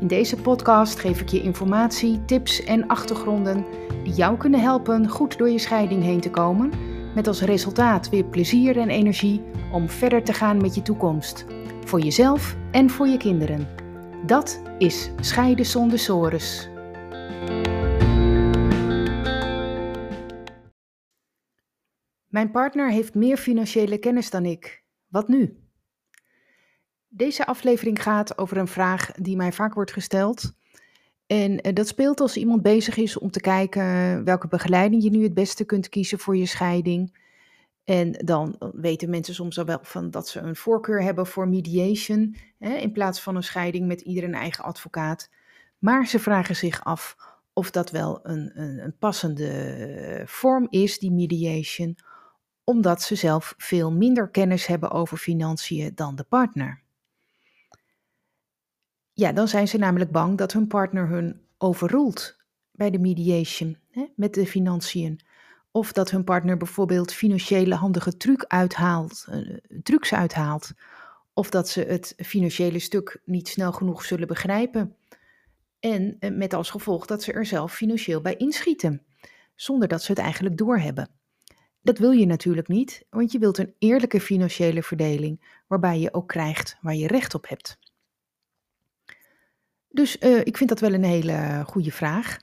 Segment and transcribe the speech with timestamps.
[0.00, 3.64] In deze podcast geef ik je informatie, tips en achtergronden
[4.04, 6.72] die jou kunnen helpen goed door je scheiding heen te komen,
[7.14, 11.46] met als resultaat weer plezier en energie om verder te gaan met je toekomst,
[11.84, 13.68] voor jezelf en voor je kinderen.
[14.26, 16.68] Dat is Scheiden zonder sores.
[22.26, 24.84] Mijn partner heeft meer financiële kennis dan ik.
[25.08, 25.67] Wat nu?
[27.08, 30.52] Deze aflevering gaat over een vraag die mij vaak wordt gesteld.
[31.26, 35.22] En eh, dat speelt als iemand bezig is om te kijken welke begeleiding je nu
[35.22, 37.26] het beste kunt kiezen voor je scheiding.
[37.84, 42.36] En dan weten mensen soms al wel van dat ze een voorkeur hebben voor mediation,
[42.58, 45.30] hè, in plaats van een scheiding met ieder een eigen advocaat.
[45.78, 47.16] Maar ze vragen zich af
[47.52, 51.98] of dat wel een, een, een passende vorm is, die mediation,
[52.64, 56.82] omdat ze zelf veel minder kennis hebben over financiën dan de partner.
[59.18, 62.36] Ja, dan zijn ze namelijk bang dat hun partner hun overroelt
[62.70, 65.20] bij de mediation hè, met de financiën.
[65.70, 70.72] Of dat hun partner bijvoorbeeld financiële handige truc uithaalt, uh, trucs uithaalt.
[71.32, 74.96] Of dat ze het financiële stuk niet snel genoeg zullen begrijpen.
[75.80, 79.02] En uh, met als gevolg dat ze er zelf financieel bij inschieten,
[79.54, 81.08] zonder dat ze het eigenlijk doorhebben.
[81.82, 86.28] Dat wil je natuurlijk niet, want je wilt een eerlijke financiële verdeling, waarbij je ook
[86.28, 87.78] krijgt waar je recht op hebt.
[89.98, 92.36] Dus uh, ik vind dat wel een hele goede vraag.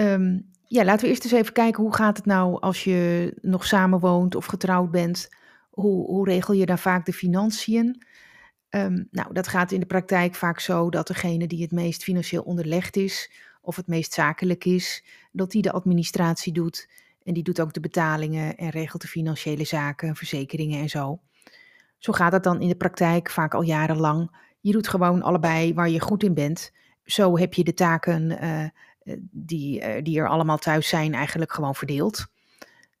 [0.00, 3.66] Um, ja, laten we eerst eens even kijken hoe gaat het nou als je nog
[3.66, 5.28] samenwoont of getrouwd bent.
[5.70, 8.04] Hoe, hoe regel je dan vaak de financiën?
[8.70, 12.42] Um, nou, dat gaat in de praktijk vaak zo dat degene die het meest financieel
[12.42, 16.90] onderlegd is of het meest zakelijk is, dat die de administratie doet
[17.22, 21.20] en die doet ook de betalingen en regelt de financiële zaken, verzekeringen en zo.
[21.98, 24.44] Zo gaat het dan in de praktijk vaak al jarenlang.
[24.66, 26.72] Je doet gewoon allebei waar je goed in bent.
[27.04, 31.74] Zo heb je de taken uh, die, uh, die er allemaal thuis zijn eigenlijk gewoon
[31.74, 32.26] verdeeld.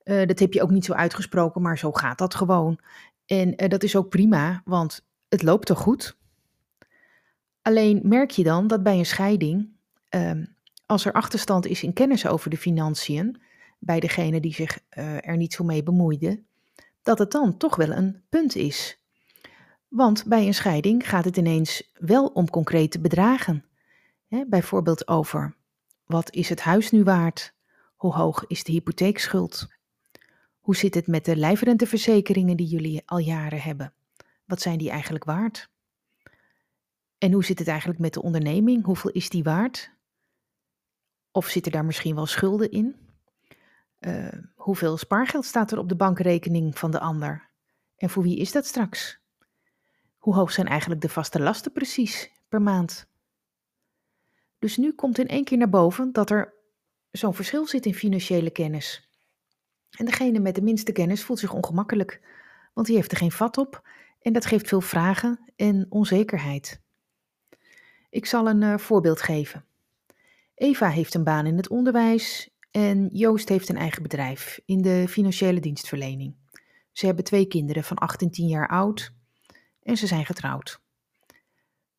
[0.04, 2.78] Dat heb je ook niet zo uitgesproken, maar zo gaat dat gewoon.
[3.26, 6.16] En dat is ook prima, want het loopt toch goed.
[7.62, 9.68] Alleen merk je dan dat bij een scheiding,
[10.08, 10.44] ehm,
[10.86, 13.40] als er achterstand is in kennis over de financiën,
[13.78, 14.78] bij degene die zich
[15.20, 16.42] er niet zo mee bemoeide,
[17.02, 18.98] dat het dan toch wel een punt is.
[19.88, 23.64] Want bij een scheiding gaat het ineens wel om concrete bedragen.
[24.46, 25.56] bijvoorbeeld over
[26.06, 27.54] wat is het huis nu waard?
[27.96, 29.66] Hoe hoog is de hypotheekschuld?
[30.60, 33.92] Hoe zit het met de lijfrenteverzekeringen die jullie al jaren hebben?
[34.44, 35.70] Wat zijn die eigenlijk waard?
[37.18, 38.84] En hoe zit het eigenlijk met de onderneming?
[38.84, 39.90] Hoeveel is die waard?
[41.30, 42.96] Of zitten daar misschien wel schulden in?
[44.00, 47.50] Uh, hoeveel spaargeld staat er op de bankrekening van de ander?
[47.96, 49.20] En voor wie is dat straks?
[50.26, 53.06] Hoe hoog zijn eigenlijk de vaste lasten precies per maand?
[54.58, 56.54] Dus nu komt in één keer naar boven dat er
[57.10, 59.08] zo'n verschil zit in financiële kennis.
[59.90, 62.20] En degene met de minste kennis voelt zich ongemakkelijk,
[62.74, 63.88] want die heeft er geen vat op
[64.20, 66.80] en dat geeft veel vragen en onzekerheid.
[68.10, 69.64] Ik zal een uh, voorbeeld geven.
[70.54, 75.04] Eva heeft een baan in het onderwijs en Joost heeft een eigen bedrijf in de
[75.08, 76.34] financiële dienstverlening.
[76.92, 79.14] Ze hebben twee kinderen van 8 en 10 jaar oud
[79.86, 80.80] en ze zijn getrouwd.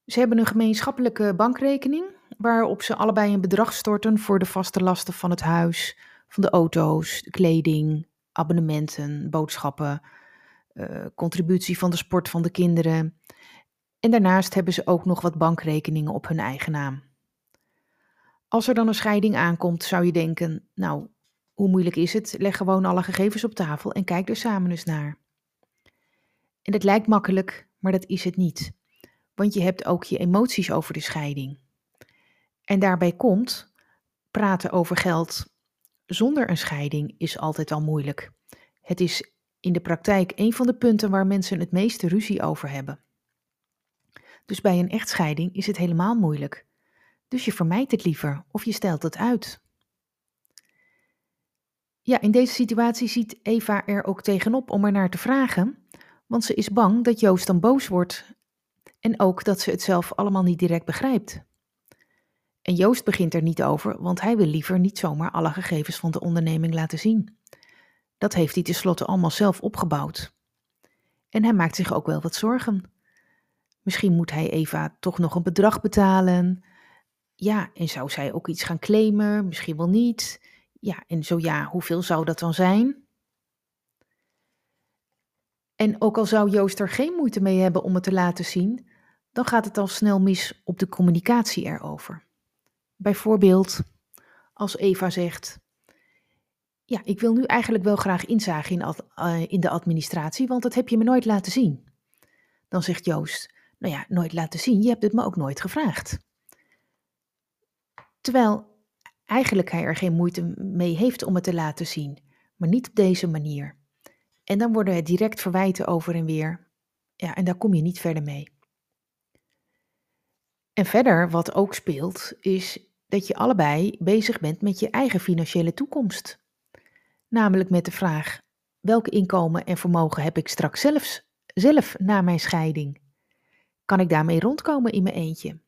[0.05, 2.05] Ze hebben een gemeenschappelijke bankrekening
[2.37, 5.97] waarop ze allebei een bedrag storten voor de vaste lasten van het huis,
[6.27, 10.01] van de auto's, de kleding, abonnementen, boodschappen,
[10.73, 13.19] uh, contributie van de sport van de kinderen.
[13.99, 17.03] En daarnaast hebben ze ook nog wat bankrekeningen op hun eigen naam.
[18.47, 21.07] Als er dan een scheiding aankomt, zou je denken: Nou,
[21.53, 22.35] hoe moeilijk is het?
[22.37, 25.17] Leg gewoon alle gegevens op tafel en kijk er samen eens naar.
[26.61, 28.71] En het lijkt makkelijk, maar dat is het niet.
[29.33, 31.59] Want je hebt ook je emoties over de scheiding.
[32.63, 33.73] En daarbij komt,
[34.31, 35.55] praten over geld
[36.05, 38.31] zonder een scheiding is altijd al moeilijk.
[38.81, 42.69] Het is in de praktijk een van de punten waar mensen het meeste ruzie over
[42.69, 43.03] hebben.
[44.45, 46.65] Dus bij een echtscheiding is het helemaal moeilijk.
[47.27, 49.61] Dus je vermijdt het liever of je stelt het uit.
[52.01, 55.87] Ja, in deze situatie ziet Eva er ook tegenop om er naar te vragen,
[56.27, 58.35] want ze is bang dat Joost dan boos wordt
[58.99, 61.45] en ook dat ze het zelf allemaal niet direct begrijpt.
[62.61, 66.11] En Joost begint er niet over, want hij wil liever niet zomaar alle gegevens van
[66.11, 67.37] de onderneming laten zien.
[68.17, 70.35] Dat heeft hij tenslotte allemaal zelf opgebouwd.
[71.29, 72.91] En hij maakt zich ook wel wat zorgen.
[73.81, 76.63] Misschien moet hij Eva toch nog een bedrag betalen.
[77.35, 79.47] Ja, en zou zij ook iets gaan claimen?
[79.47, 80.41] Misschien wel niet.
[80.79, 83.06] Ja, en zo ja, hoeveel zou dat dan zijn?
[85.77, 88.87] En ook al zou Joost er geen moeite mee hebben om het te laten zien,
[89.31, 92.25] dan gaat het al snel mis op de communicatie erover.
[92.95, 93.79] Bijvoorbeeld
[94.53, 95.59] als Eva zegt:
[96.85, 100.73] Ja, ik wil nu eigenlijk wel graag inzagen in, uh, in de administratie, want dat
[100.73, 101.87] heb je me nooit laten zien.
[102.67, 106.17] Dan zegt Joost: Nou ja, nooit laten zien, je hebt het me ook nooit gevraagd.
[108.21, 108.65] Terwijl
[109.25, 112.23] eigenlijk hij er geen moeite mee heeft om het te laten zien,
[112.55, 113.76] maar niet op deze manier.
[114.47, 116.67] En dan worden het direct verwijten over en weer.
[117.15, 118.49] Ja, en daar kom je niet verder mee.
[120.73, 125.73] En verder, wat ook speelt, is dat je allebei bezig bent met je eigen financiële
[125.73, 126.39] toekomst.
[127.27, 128.37] Namelijk met de vraag:
[128.79, 133.01] welke inkomen en vermogen heb ik straks zelfs, zelf na mijn scheiding?
[133.85, 135.59] Kan ik daarmee rondkomen in mijn eentje?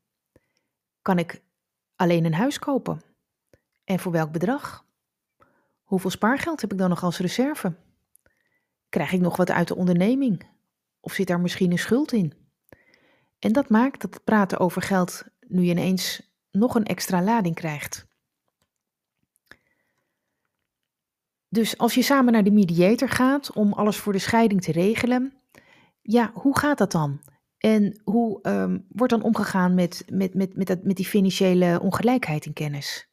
[1.02, 1.44] Kan ik
[1.96, 3.02] alleen een huis kopen?
[3.84, 4.86] En voor welk bedrag?
[5.84, 7.76] Hoeveel spaargeld heb ik dan nog als reserve?
[8.90, 10.48] Krijg ik nog wat uit de onderneming?
[11.00, 12.34] Of zit daar misschien een schuld in?
[13.40, 18.08] En dat maakt dat het praten over geld nu ineens nog een extra lading krijgt.
[21.50, 25.34] Dus als je samen naar de mediator gaat om alles voor de scheiding te regelen,
[26.02, 27.22] ja, hoe gaat dat dan?
[27.58, 32.46] En hoe um, wordt dan omgegaan met, met, met, met, dat, met die financiële ongelijkheid
[32.46, 33.09] in kennis?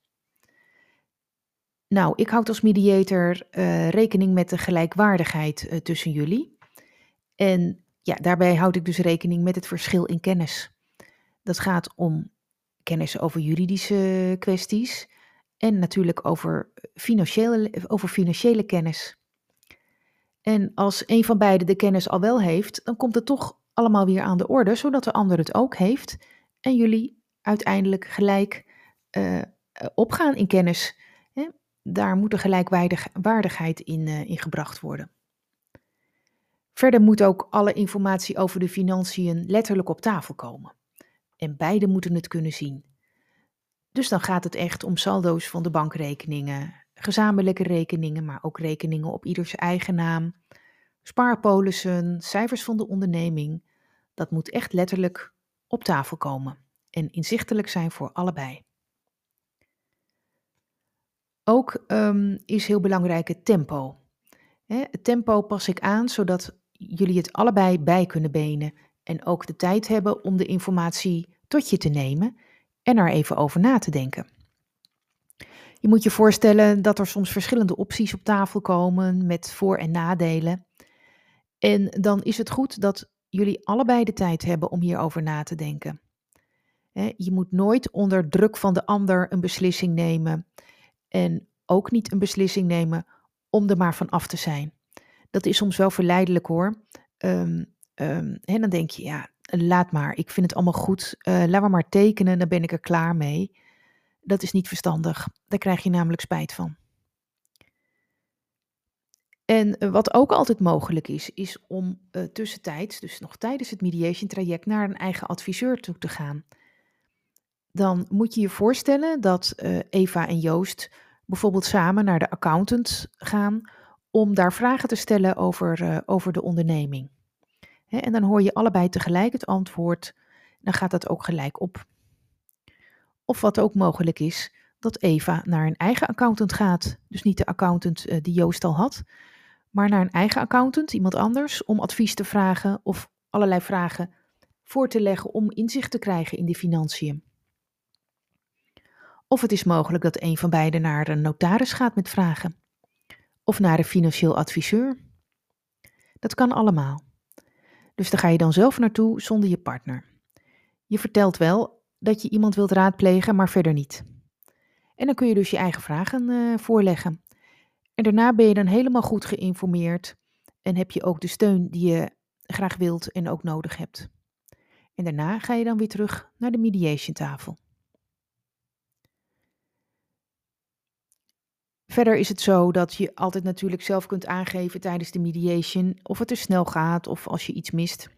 [1.88, 6.56] Nou, ik houd als mediator uh, rekening met de gelijkwaardigheid uh, tussen jullie.
[7.34, 10.70] En ja, daarbij houd ik dus rekening met het verschil in kennis.
[11.42, 12.30] Dat gaat om
[12.82, 15.08] kennis over juridische kwesties
[15.56, 19.16] en natuurlijk over financiële, over financiële kennis.
[20.42, 24.06] En als een van beiden de kennis al wel heeft, dan komt het toch allemaal
[24.06, 26.18] weer aan de orde, zodat de ander het ook heeft
[26.60, 28.64] en jullie uiteindelijk gelijk
[29.94, 30.96] opgaan in kennis
[31.88, 35.10] daar moet de gelijkwaardigheid in, uh, in gebracht worden.
[36.74, 40.74] Verder moet ook alle informatie over de financiën letterlijk op tafel komen.
[41.36, 42.84] En beide moeten het kunnen zien.
[43.92, 49.12] Dus dan gaat het echt om saldo's van de bankrekeningen, gezamenlijke rekeningen, maar ook rekeningen
[49.12, 50.34] op ieders eigen naam,
[51.02, 53.62] spaarpolissen, cijfers van de onderneming.
[54.14, 55.32] Dat moet echt letterlijk
[55.66, 56.58] op tafel komen
[56.90, 58.65] en inzichtelijk zijn voor allebei.
[61.48, 64.00] Ook um, is heel belangrijk het tempo.
[64.64, 68.72] Hè, het tempo pas ik aan zodat jullie het allebei bij kunnen benen
[69.02, 72.37] en ook de tijd hebben om de informatie tot je te nemen
[72.82, 74.26] en er even over na te denken.
[75.81, 79.90] Je moet je voorstellen dat er soms verschillende opties op tafel komen met voor- en
[79.90, 80.66] nadelen.
[81.58, 85.54] En dan is het goed dat jullie allebei de tijd hebben om hierover na te
[85.54, 86.00] denken.
[87.16, 90.46] Je moet nooit onder druk van de ander een beslissing nemen.
[91.16, 93.06] En ook niet een beslissing nemen
[93.50, 94.72] om er maar van af te zijn.
[95.30, 96.74] Dat is soms wel verleidelijk hoor.
[97.18, 100.16] Um, um, en dan denk je, ja, laat maar.
[100.16, 101.16] Ik vind het allemaal goed.
[101.28, 103.56] Uh, laat maar maar tekenen, dan ben ik er klaar mee.
[104.20, 105.28] Dat is niet verstandig.
[105.49, 106.76] Daar krijg je namelijk spijt van.
[109.44, 113.80] En eh, wat ook altijd mogelijk is, is om uh, tussentijds, dus nog tijdens het
[113.80, 116.44] mediation traject, naar een eigen adviseur toe te gaan
[117.73, 119.54] dan moet je je voorstellen dat
[119.90, 120.90] Eva en Joost
[121.26, 123.61] bijvoorbeeld samen naar de accountant gaan
[124.11, 127.11] om daar vragen te stellen over, uh, over de onderneming.
[127.88, 130.14] En dan hoor je allebei tegelijk het antwoord,
[130.61, 131.87] dan gaat dat ook gelijk op.
[133.25, 136.97] Of wat ook mogelijk is, dat Eva naar een eigen accountant gaat.
[137.09, 139.02] Dus niet de accountant uh, die Joost al had,
[139.71, 144.11] maar naar een eigen accountant, iemand anders, om advies te vragen of allerlei vragen
[144.62, 147.23] voor te leggen om inzicht te krijgen in de financiën.
[149.28, 152.56] Of het is mogelijk dat een van beiden naar een notaris gaat met vragen.
[153.45, 154.99] Of naar een financieel adviseur.
[156.18, 157.02] Dat kan allemaal.
[157.95, 160.04] Dus daar ga je dan zelf naartoe zonder je partner.
[160.87, 164.04] Je vertelt wel dat je iemand wilt raadplegen, maar verder niet.
[164.95, 167.23] En dan kun je dus je eigen vragen uh, voorleggen.
[167.95, 170.16] En daarna ben je dan helemaal goed geïnformeerd
[170.62, 172.11] en heb je ook de steun die je
[172.42, 174.09] graag wilt en ook nodig hebt.
[174.95, 177.56] En daarna ga je dan weer terug naar de mediation tafel.
[181.87, 186.19] Verder is het zo dat je altijd natuurlijk zelf kunt aangeven tijdens de mediation of
[186.19, 188.09] het te snel gaat of als je iets mist.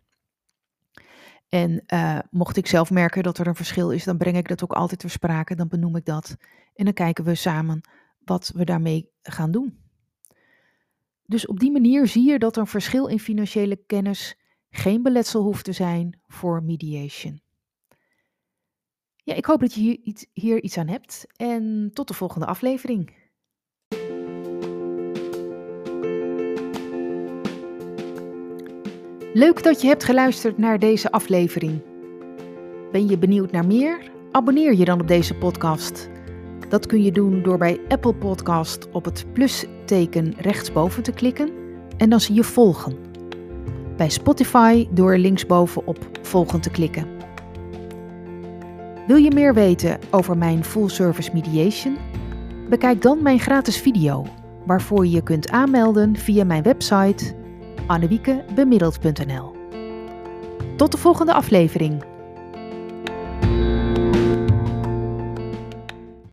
[1.49, 4.63] En uh, mocht ik zelf merken dat er een verschil is, dan breng ik dat
[4.63, 5.55] ook altijd ter sprake.
[5.55, 6.37] Dan benoem ik dat.
[6.75, 7.81] En dan kijken we samen
[8.25, 9.79] wat we daarmee gaan doen.
[11.25, 14.39] Dus op die manier zie je dat een verschil in financiële kennis
[14.71, 17.43] geen beletsel hoeft te zijn voor mediation.
[19.17, 22.47] Ja, ik hoop dat je hier iets, hier iets aan hebt en tot de volgende
[22.47, 23.18] aflevering.
[29.38, 31.80] Leuk dat je hebt geluisterd naar deze aflevering.
[32.92, 34.11] Ben je benieuwd naar meer?
[34.33, 36.09] Abonneer je dan op deze podcast.
[36.68, 41.50] Dat kun je doen door bij Apple Podcast op het plusteken rechtsboven te klikken
[41.97, 42.97] en dan zie je volgen.
[43.97, 47.07] Bij Spotify door linksboven op volgen te klikken.
[49.07, 51.97] Wil je meer weten over mijn full service mediation?
[52.68, 54.26] Bekijk dan mijn gratis video,
[54.66, 57.47] waarvoor je je kunt aanmelden via mijn website
[57.88, 59.57] annewiekebemiddeld.nl.
[60.76, 62.04] Tot de volgende aflevering.